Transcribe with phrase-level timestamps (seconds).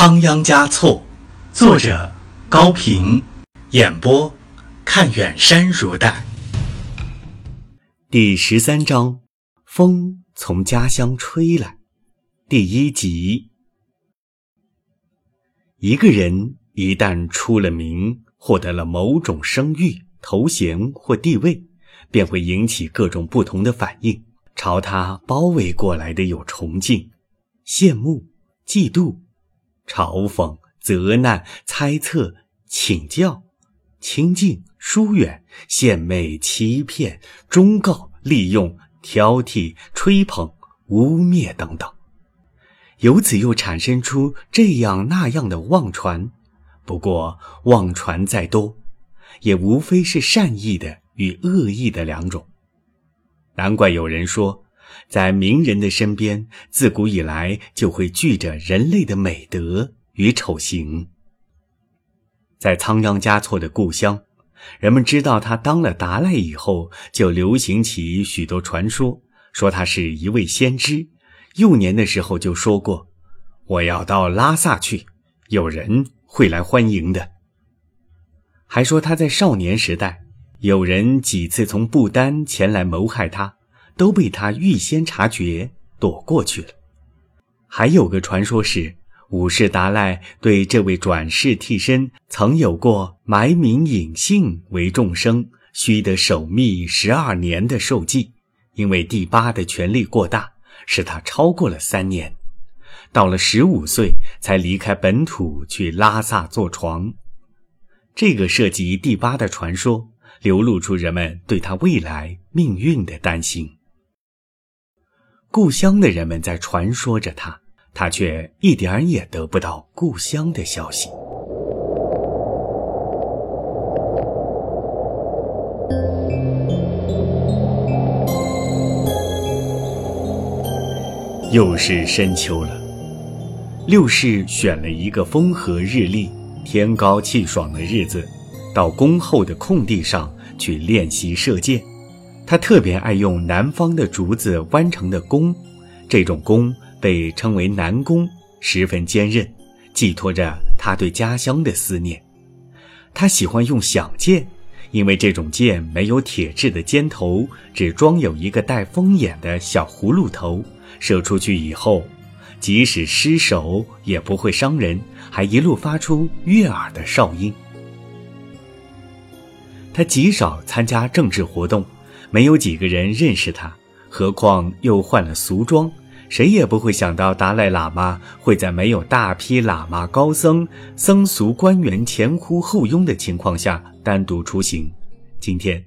[0.00, 1.02] 仓央嘉措，
[1.52, 2.12] 作者
[2.48, 3.20] 高平，
[3.72, 4.32] 演播
[4.84, 6.24] 看远山如黛。
[8.08, 9.18] 第十三章，
[9.64, 11.78] 风从家乡吹来，
[12.48, 13.50] 第一集。
[15.78, 21.64] 一个人一旦出了名，获得了某种声誉、头衔或地位，
[22.12, 24.22] 便会引起各种不同的反应。
[24.54, 27.10] 朝他包围过来的有崇敬、
[27.66, 28.28] 羡慕、
[28.64, 29.16] 嫉妒。
[29.88, 32.34] 嘲讽、责难、猜测、
[32.66, 33.42] 请教、
[33.98, 40.52] 亲近、疏远、献媚、欺骗、忠告、利用、挑剔、吹捧、
[40.88, 41.90] 污蔑等等，
[42.98, 46.30] 由此又产生出这样那样的妄传。
[46.84, 48.76] 不过，妄传再多，
[49.40, 52.46] 也无非是善意的与恶意的两种。
[53.56, 54.64] 难怪有人说。
[55.08, 61.08] 在名人的身边，自古以来就会聚着人类的美德与丑行。
[62.58, 64.22] 在仓央嘉措的故乡，
[64.80, 71.08] 人们知道他当了达赖以后，就流行起许多传说，说他是一位先知。
[71.54, 73.08] 幼年的时候就说过
[73.66, 75.06] ：“我要到拉萨去，
[75.48, 77.30] 有人会来欢迎的。”
[78.66, 80.22] 还说他在少年时代，
[80.58, 83.57] 有人几次从不丹前来谋害他。
[83.98, 86.68] 都被他预先察觉，躲过去了。
[87.66, 88.94] 还有个传说是，
[89.30, 98.32] 五世达赖对这位转世替身曾有过埋名隐姓为众生，须得守密十二年的受记，
[98.74, 100.52] 因为第八的权力过大，
[100.86, 102.32] 使他超过了三年，
[103.12, 107.12] 到了十五岁才离开本土去拉萨坐床。
[108.14, 110.08] 这个涉及第八的传说，
[110.40, 113.77] 流露出人们对他未来命运的担心。
[115.50, 117.58] 故乡的人们在传说着他，
[117.94, 121.08] 他却一点儿也得不到故乡的消息。
[131.50, 132.78] 又是深秋了，
[133.86, 136.30] 六世选了一个风和日丽、
[136.62, 138.22] 天高气爽的日子，
[138.74, 141.82] 到宫后的空地上去练习射箭。
[142.50, 145.54] 他特别爱用南方的竹子弯成的弓，
[146.08, 148.26] 这种弓被称为南弓，
[148.58, 149.46] 十分坚韧，
[149.92, 152.18] 寄托着他对家乡的思念。
[153.12, 154.48] 他喜欢用响箭，
[154.92, 160.64] 因为这种箭没有铁质的尖头，只装有一个带风眼的小葫芦头，
[160.98, 162.02] 射出去以后，
[162.60, 164.98] 即使失手也不会伤人，
[165.30, 167.52] 还一路发出悦耳的哨音。
[169.92, 171.84] 他极少参加政治活动。
[172.30, 173.74] 没有几个人认识他，
[174.08, 175.90] 何况又换了俗装，
[176.28, 184.92] 谁也不会想到达赖喇嘛会在没有大批喇嘛、高僧、僧俗官员前呼后拥的情况下单独出行。
[185.40, 185.82] 今天，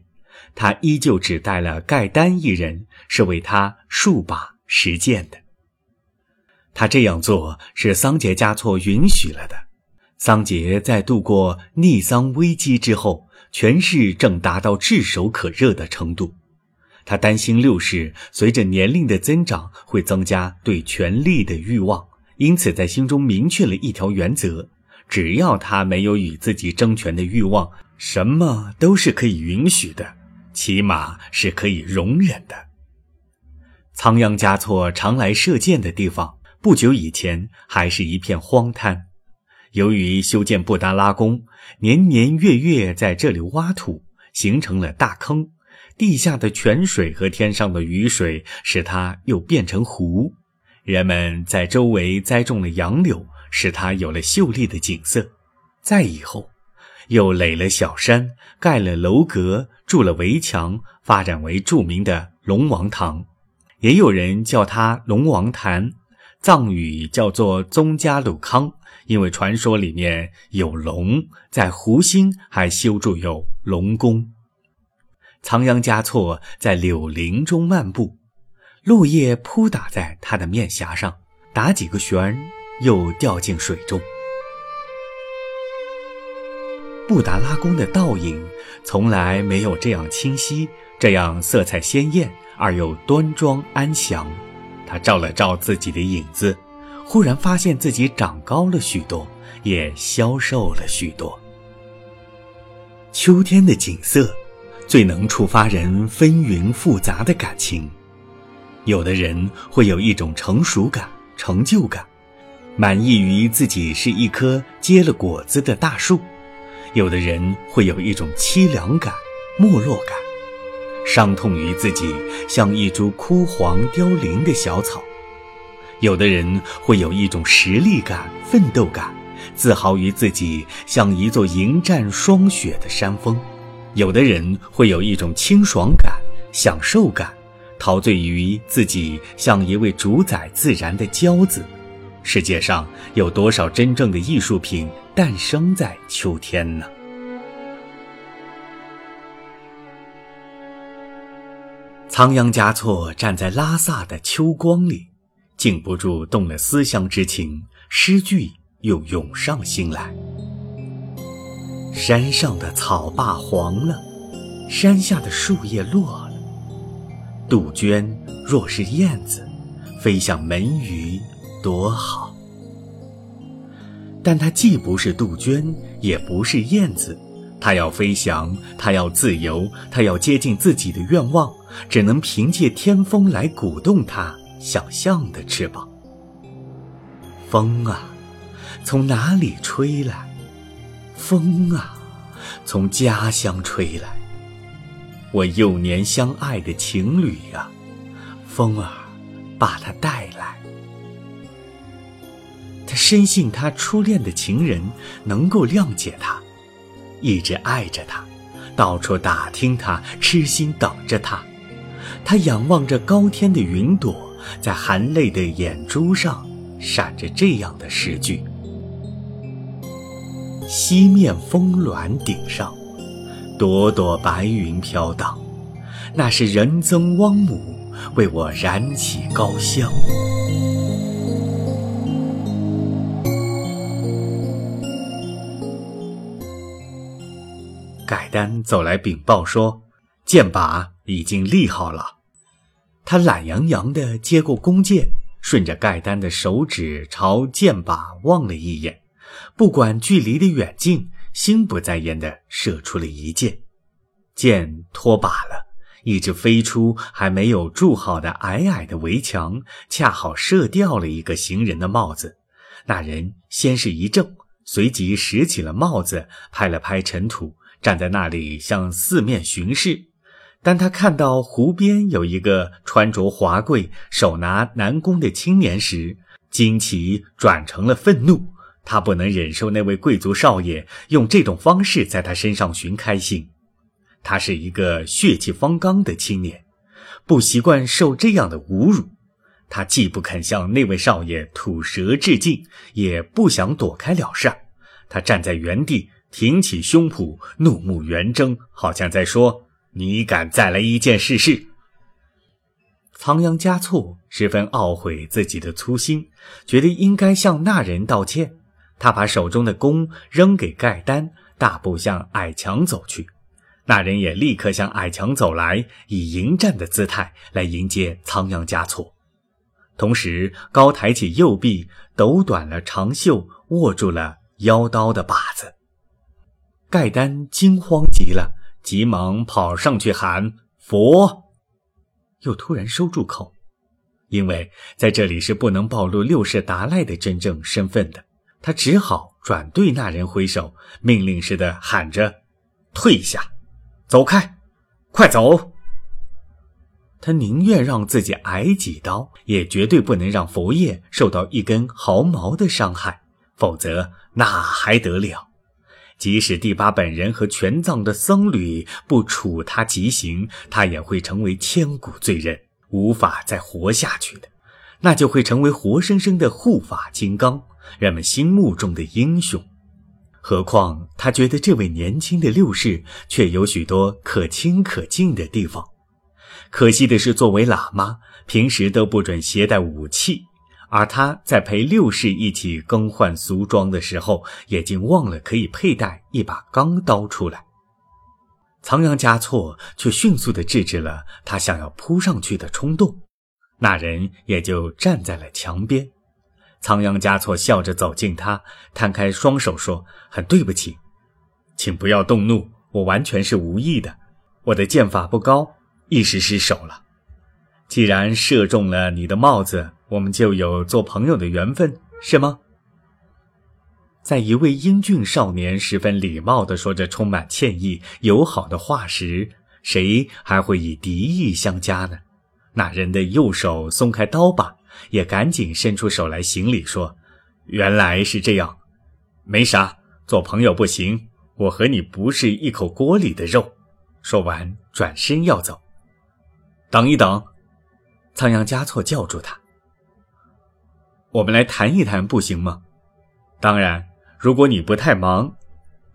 [0.55, 5.37] 他依旧只带了盖丹一人，是为他数把实践的。
[6.73, 9.55] 他这样做是桑杰嘉措允许了的。
[10.17, 13.27] 桑杰在度过逆桑危机之后。
[13.51, 16.33] 权势正达到炙手可热的程度，
[17.03, 22.07] 他担心六世随着年龄的增长会增加对权力的欲望，
[22.37, 24.69] 因此在心中明确了一条原则：
[25.09, 30.13] 只要他没有与自己争权的欲望，什么都是可以允许的，
[30.53, 32.55] 起码是可以容忍的。
[33.93, 39.07] 仓央嘉措常来射箭的地方，不久以前还是一片荒滩。
[39.71, 41.43] 由于修建布达拉宫，
[41.79, 45.49] 年年月月在这里挖土，形成了大坑。
[45.97, 50.33] 地下的泉水和天上的雨水，使它又变成湖。
[50.83, 55.29] 人们在周围栽种了杨柳，使它有了秀丽的景色。
[55.81, 56.49] 再以后，
[57.07, 63.25] 又垒了小山，盖了楼阁，筑了围墙，发展为著名的龙王堂。
[63.79, 65.93] 也有人叫它龙王坛，
[66.41, 68.73] 藏语叫做宗加鲁康。
[69.07, 74.31] 因为传说里面有龙，在湖心还修筑有龙宫。
[75.41, 78.17] 仓央嘉措在柳林中漫步，
[78.83, 81.15] 落叶扑打在他的面颊上，
[81.51, 82.39] 打几个旋，
[82.81, 83.99] 又掉进水中。
[87.07, 88.41] 布达拉宫的倒影
[88.85, 94.31] 从来没有这样清晰，这样色彩鲜艳而又端庄安详。
[94.91, 96.55] 他照了照自己的影子。
[97.05, 99.27] 忽然发现自己长高了许多，
[99.63, 101.37] 也消瘦了许多。
[103.11, 104.33] 秋天的景色，
[104.87, 107.89] 最能触发人纷纭复杂的感情。
[108.85, 112.05] 有的人会有一种成熟感、成就感，
[112.77, 116.17] 满意于自己是一棵结了果子的大树；
[116.93, 119.13] 有的人会有一种凄凉感、
[119.59, 120.15] 没落感，
[121.05, 122.13] 伤痛于自己
[122.47, 124.99] 像一株枯黄凋零的小草；
[125.99, 129.13] 有的人会有一种实力感、奋斗感，
[129.55, 133.35] 自豪于自己像一座迎战霜雪的山峰；
[133.93, 136.13] 有的人会有一种清爽感、
[136.51, 137.33] 享受感。
[137.79, 141.65] 陶醉于自己像一位主宰自然的骄子，
[142.21, 146.85] 世界上有多少真正的艺术品诞生在秋天呢？
[152.21, 155.07] 仓央嘉措站在拉萨的秋光里，
[155.57, 158.51] 禁不住动了思乡之情，诗句
[158.81, 160.13] 又涌上心来。
[161.91, 163.99] 山上的草坝黄了，
[164.69, 166.33] 山下的树叶落了。
[167.49, 168.15] 杜鹃
[168.45, 169.43] 若是燕子，
[169.99, 171.19] 飞向门隅
[171.63, 172.35] 多好。
[174.23, 177.17] 但它既不是杜鹃，也不是燕子，
[177.59, 181.51] 它要飞翔，它要自由，它要接近自己的愿望，
[181.89, 185.87] 只能凭借天风来鼓动它想象的翅膀。
[187.49, 188.09] 风啊，
[188.83, 190.29] 从哪里吹来？
[191.15, 191.95] 风啊，
[192.65, 194.09] 从家乡吹来。
[195.31, 197.69] 我幼年相爱的情侣呀，
[198.45, 198.89] 风儿
[199.57, 200.57] 把他带来。
[202.85, 204.81] 他深信他初恋的情人
[205.23, 206.37] 能够谅解他，
[207.21, 208.25] 一直爱着他，
[208.75, 211.41] 到处打听他，痴心等着他。
[212.23, 214.15] 他仰望着高天的云朵，
[214.61, 216.45] 在含泪的眼珠上
[216.79, 218.43] 闪着这样的诗句：
[220.67, 222.73] 西面峰峦顶上。
[223.59, 225.39] 朵朵白云飘荡，
[226.15, 227.61] 那是仁增汪母
[228.15, 229.91] 为我燃起高香。
[238.07, 239.83] 盖丹走来禀报说，
[240.25, 242.17] 箭靶已经立好了。
[243.03, 245.09] 他懒洋洋地接过弓箭，
[245.41, 249.01] 顺着盖丹的手指朝箭靶望了一眼，
[249.55, 251.09] 不管距离的远近。
[251.33, 253.59] 心不在焉地射出了一箭，
[254.35, 255.67] 箭脱靶了，
[256.03, 262.35] 一直飞出还没有筑好的矮矮的围墙，恰好射掉了一个行人的帽子。
[262.85, 270.10] 那人先是一怔，随即拾起了帽子，拍了拍尘土，站在那里向四面巡视。
[270.63, 276.17] 当他看到湖边有一个穿着华贵、手拿南宫的青年时，
[276.51, 278.47] 惊奇转成了愤怒。
[278.83, 283.49] 他不能忍受那位贵族少爷用这种方式在他身上寻开心。
[284.23, 286.63] 他是一个血气方刚的青年，
[287.25, 289.09] 不习惯受这样的侮辱。
[289.69, 294.51] 他既不肯向那位少爷吐舌致敬，也不想躲开了事。
[295.09, 301.67] 他站在原地，挺起胸脯，怒目圆睁，好像在说：“你敢再来一件试试？”
[303.13, 306.29] 仓央嘉措十分懊悔自己的粗心，
[306.65, 308.55] 觉得应该向那人道歉。
[308.97, 313.27] 他把手中的弓扔给盖丹，大步向矮墙走去。
[313.85, 319.13] 那人也立刻向矮墙走来，以迎战的姿态来迎接仓央嘉措，
[319.97, 325.73] 同时高抬起右臂，抖短了长袖，握住了腰刀的把子。
[326.89, 331.43] 盖丹惊慌极了，急忙跑上去喊佛，
[332.41, 333.53] 又突然收住口，
[334.29, 338.23] 因为在这里是不能暴露六世达赖的真正身份的。
[338.61, 342.41] 他只好转对那人挥手，命令似的喊着
[342.93, 343.43] ：“退下，
[344.07, 344.57] 走开，
[345.11, 345.71] 快走！”
[347.21, 353.21] 他宁愿让自己挨几刀，也绝对不能让佛爷受到一根毫毛的伤害，
[353.55, 355.50] 否则那还得了？
[356.21, 362.59] 即使第八本人和全藏的僧侣不处他极刑，他也会成为千古罪人，
[362.91, 364.47] 无法再活下去的，
[364.99, 367.63] 那就会成为活生生的护法金刚。
[367.97, 369.65] 人们心目中的英雄，
[370.41, 375.83] 何况他觉得这位年轻的六世却有许多可亲可敬的地方。
[376.69, 380.43] 可惜的是，作为喇嘛，平时都不准携带武器，
[380.91, 387.63] 而他在陪六世一起更换俗装的时候，也竟忘了可以佩戴一把钢刀出来。
[388.81, 393.21] 仓央嘉措却迅速地制止了他想要扑上去的冲动，
[393.79, 396.09] 那人也就站在了墙边。
[396.81, 398.61] 仓央嘉措笑着走近他，
[398.93, 400.97] 摊开双手说：“很对不起，
[401.77, 404.17] 请不要动怒，我完全是无意的。
[404.63, 405.75] 我的剑法不高，
[406.09, 407.03] 一时失手了。
[407.87, 412.59] 既然射中了你的帽子，我们就有做朋友的缘分，是吗？”
[414.21, 419.49] 在一位英俊少年十分礼貌地说着充满歉意、友好的话时，
[419.81, 422.19] 谁还会以敌意相加呢？
[422.73, 424.75] 那人的右手松开刀把，
[425.09, 427.15] 也赶紧伸出手来行礼，说
[427.67, 428.77] ：“原来是这样，
[429.43, 433.73] 没啥，做朋友不行，我和你不是一口锅里的肉。”
[434.21, 435.81] 说完，转身要走。
[436.91, 437.43] 等一等，
[438.35, 439.59] 仓央嘉措叫住他
[441.31, 442.81] ：“我们来谈一谈，不行吗？
[443.59, 444.05] 当然。”
[444.41, 445.53] 如果你不太忙，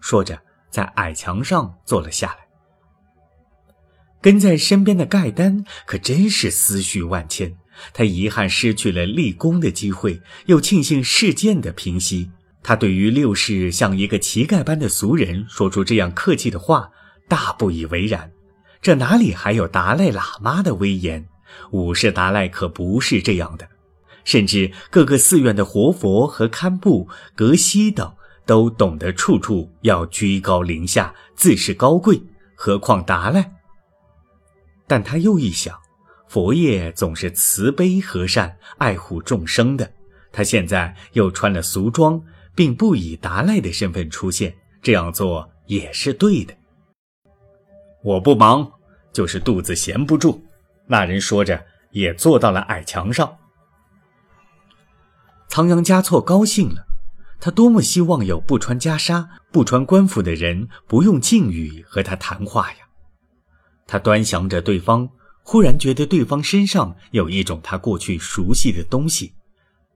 [0.00, 0.36] 说着，
[0.68, 2.38] 在矮墙上坐了下来。
[4.20, 7.56] 跟在身边的盖丹可真是思绪万千，
[7.94, 12.32] 他遗憾失去了立功的机会，又庆幸事件的平息。
[12.64, 16.90] 他对于六世像一个乞丐般的俗人说出这样客气的话，
[17.28, 18.28] 大不以为然。
[18.82, 21.24] 这哪里还有达赖喇嘛的威严？
[21.70, 23.68] 五世达赖可不是这样的。
[24.26, 28.12] 甚至各个寺院的活佛和堪布、格西等
[28.44, 32.20] 都懂得处处要居高临下、自视高贵，
[32.56, 33.52] 何况达赖？
[34.88, 35.78] 但他又一想，
[36.28, 39.88] 佛爷总是慈悲和善、爱护众生的，
[40.32, 42.20] 他现在又穿了俗装，
[42.54, 44.52] 并不以达赖的身份出现，
[44.82, 46.52] 这样做也是对的。
[48.02, 48.68] 我不忙，
[49.12, 50.44] 就是肚子闲不住。
[50.88, 53.32] 那人说着，也坐到了矮墙上。
[55.56, 56.86] 仓央嘉措高兴了，
[57.40, 62.80] 他多么希望有不穿袈裟、不穿官服的人不用敬语和他谈话呀！
[63.86, 65.08] 他端详着对方，
[65.42, 69.34] 忽然觉得对方身上有一种他过去熟悉的东西，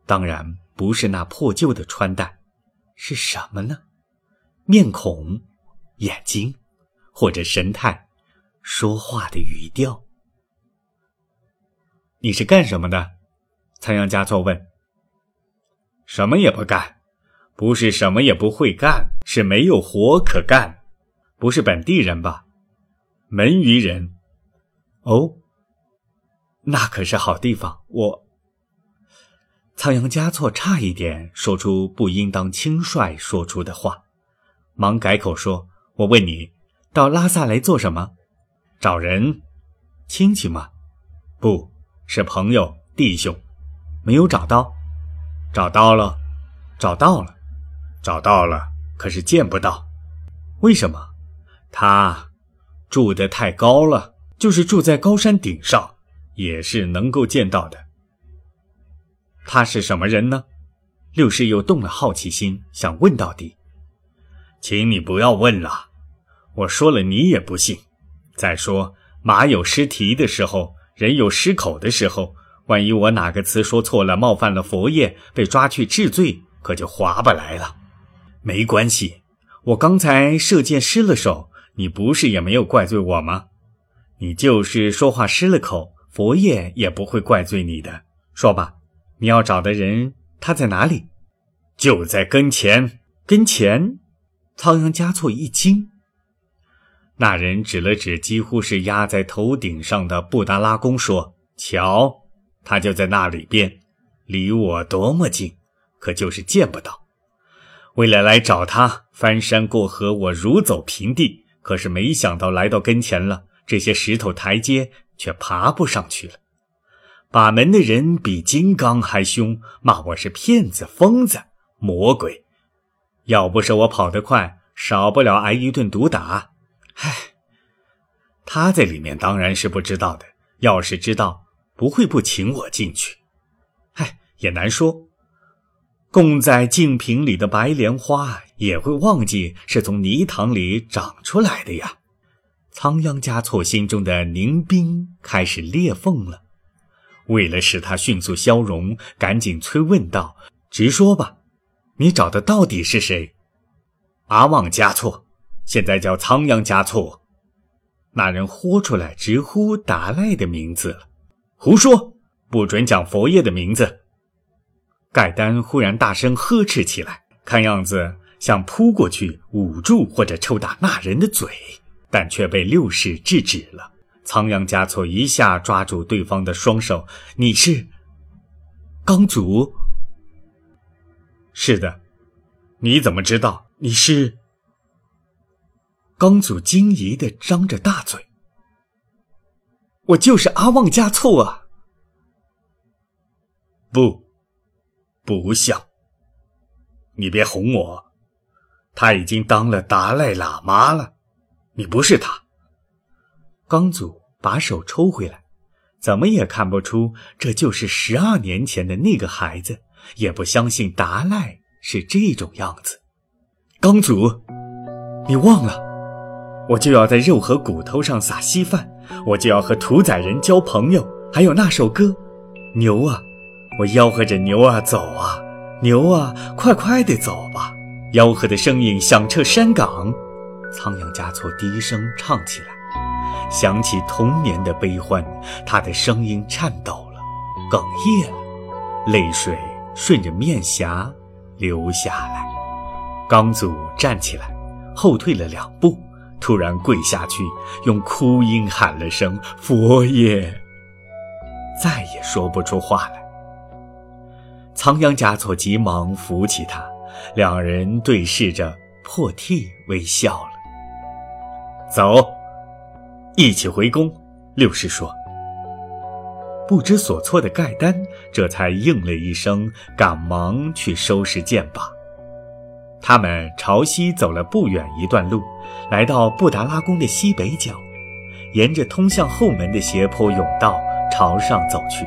[0.07, 2.39] 当然不是那破旧的穿戴，
[2.95, 3.81] 是什么呢？
[4.65, 5.43] 面孔、
[5.97, 6.55] 眼睛，
[7.13, 8.09] 或者神态、
[8.63, 10.03] 说话的语调。
[12.21, 13.11] 你是干什么的？
[13.79, 14.70] 仓央嘉措问。
[16.11, 16.97] 什么也不干，
[17.55, 20.81] 不是什么也不会干，是没有活可干。
[21.39, 22.47] 不是本地人吧？
[23.29, 24.17] 门隅人。
[25.03, 25.37] 哦，
[26.63, 27.83] 那可是好地方。
[27.87, 28.27] 我
[29.77, 34.03] 仓央嘉措差一点说出不应当轻率说出的话，
[34.75, 36.51] 忙改口说：“我问你，
[36.93, 38.17] 到拉萨来做什么？
[38.81, 39.43] 找人？
[40.09, 40.71] 亲戚吗？
[41.39, 41.71] 不
[42.09, 43.41] 是朋友弟兄，
[44.03, 44.75] 没有找到。”
[45.53, 46.17] 找到了，
[46.79, 47.35] 找到了，
[48.03, 49.85] 找到了，可是见不到，
[50.61, 51.09] 为什么？
[51.73, 52.31] 他
[52.89, 55.97] 住得太高了，就是住在高山顶上，
[56.35, 57.87] 也是能够见到的。
[59.45, 60.45] 他是什么人呢？
[61.15, 63.57] 六师又动了好奇心，想问到底。
[64.61, 65.89] 请你不要问了，
[66.55, 67.77] 我说了你也不信。
[68.37, 72.37] 再说，马有失蹄的时候，人有失口的时候。
[72.71, 77.75] 万一我哪个词说错了，冒犯了佛爷，被抓去治罪，可就划不来了。
[78.43, 79.23] 没关系，
[79.65, 83.47] 我刚才射箭失了手，你不是也没有怪罪我吗？
[84.19, 88.03] 你就是说话失了口，佛爷也不会怪罪你的。
[88.35, 88.75] 说吧，
[89.19, 91.09] 你要找的人他在哪里？
[91.77, 93.99] 就在跟前，跟前。
[94.57, 95.91] 仓央嘉措一惊，
[97.17, 102.20] 那人指了指几乎是压在头顶上的布达拉宫，说：“瞧。”
[102.65, 103.81] 他就在那里边，
[104.27, 105.57] 离我多么近，
[105.99, 107.07] 可就是见不到。
[107.95, 111.45] 为了来找他，翻山过河，我如走平地。
[111.63, 116.35] 可是没想到来到跟前了，这些石头台阶却爬不上去了。
[117.31, 121.43] 把门的人比金刚还凶，骂我是骗子、疯子、
[121.79, 122.45] 魔鬼。
[123.25, 126.51] 要不是我跑得快，少不了挨一顿毒打。
[126.95, 127.15] 唉，
[128.47, 130.25] 他在里面当然是不知道的。
[130.61, 131.45] 要是知道，
[131.81, 133.17] 不会不请我进去，
[133.95, 135.09] 唉，也难说。
[136.11, 141.95] 供在净瓶里的白莲花也会忘记是从泥塘里长出来的呀。
[142.71, 146.43] 仓央嘉措心中的凝冰开始裂缝了。
[147.29, 150.37] 为了使他迅速消融，赶紧催问道
[150.69, 151.39] ：“直说吧，
[151.97, 153.35] 你找的到底是谁？”
[154.29, 155.25] 阿旺嘉措，
[155.65, 157.23] 现在叫仓央嘉措。
[158.13, 161.07] 那人豁出来直呼达赖的名字了。
[161.63, 162.17] 胡说！
[162.49, 164.01] 不准讲佛爷的名字！
[165.13, 171.51] 盖丹忽然大声呵斥起来，看样子想扑过去捂住或者抽打那人的嘴，
[172.11, 173.93] 但却被六世制止了。
[174.25, 177.87] 仓央嘉措一下抓住对方的双手：“你是
[179.05, 179.75] 刚祖？
[181.53, 182.01] 是的，
[182.79, 183.67] 你怎么知道？
[183.77, 184.39] 你是
[186.17, 188.30] 刚祖？”惊疑的张着大嘴。
[190.11, 191.67] 我就是阿旺加措啊！
[193.93, 194.25] 不，
[195.25, 195.81] 不像。
[197.15, 198.05] 你别哄我，
[198.95, 201.13] 他已经当了达赖喇嘛了，
[201.75, 202.43] 你不是他。
[203.69, 205.45] 刚祖把手抽回来，
[206.01, 209.81] 怎么也看不出这就是十二年前的那个孩子，
[210.17, 213.01] 也不相信达赖是这种样子。
[213.79, 214.43] 刚祖，
[215.29, 215.79] 你忘了，
[216.69, 218.91] 我就要在肉和骨头上撒稀饭，
[219.27, 222.15] 我就要和屠宰人交朋友，还有那首歌，
[222.75, 223.21] 牛啊，
[223.79, 225.39] 我吆喝着牛啊走啊。
[225.83, 227.73] 牛啊，快快地走吧！
[228.13, 230.13] 吆喝的声音响彻山岗。
[230.73, 232.67] 仓央嘉措低声唱起来，
[233.51, 235.25] 想起童年的悲欢，
[235.65, 237.21] 他的声音颤抖了，
[237.71, 238.37] 哽咽了，
[239.07, 239.59] 泪水
[239.95, 241.11] 顺着面颊
[241.57, 242.45] 流下来。
[243.27, 244.55] 刚祖站起来，
[244.95, 245.99] 后退了两步，
[246.41, 247.45] 突然跪下去，
[247.85, 250.43] 用哭音喊了声“佛爷”，
[251.83, 253.23] 再也说不出话来。
[254.75, 256.83] 仓央嘉措急忙扶起他，
[257.35, 260.51] 两人对视着，破涕微笑了。
[261.95, 262.27] 走，
[263.37, 264.11] 一起回宫。
[264.55, 265.15] 六师说。
[266.67, 267.93] 不知所措的盖丹
[268.33, 271.91] 这才应了一声，赶忙去收拾剑把。
[273.03, 275.43] 他们朝西走了不远一段路，
[275.91, 277.73] 来到布达拉宫的西北角，
[278.53, 280.81] 沿着通向后门的斜坡甬道
[281.11, 282.07] 朝上走去。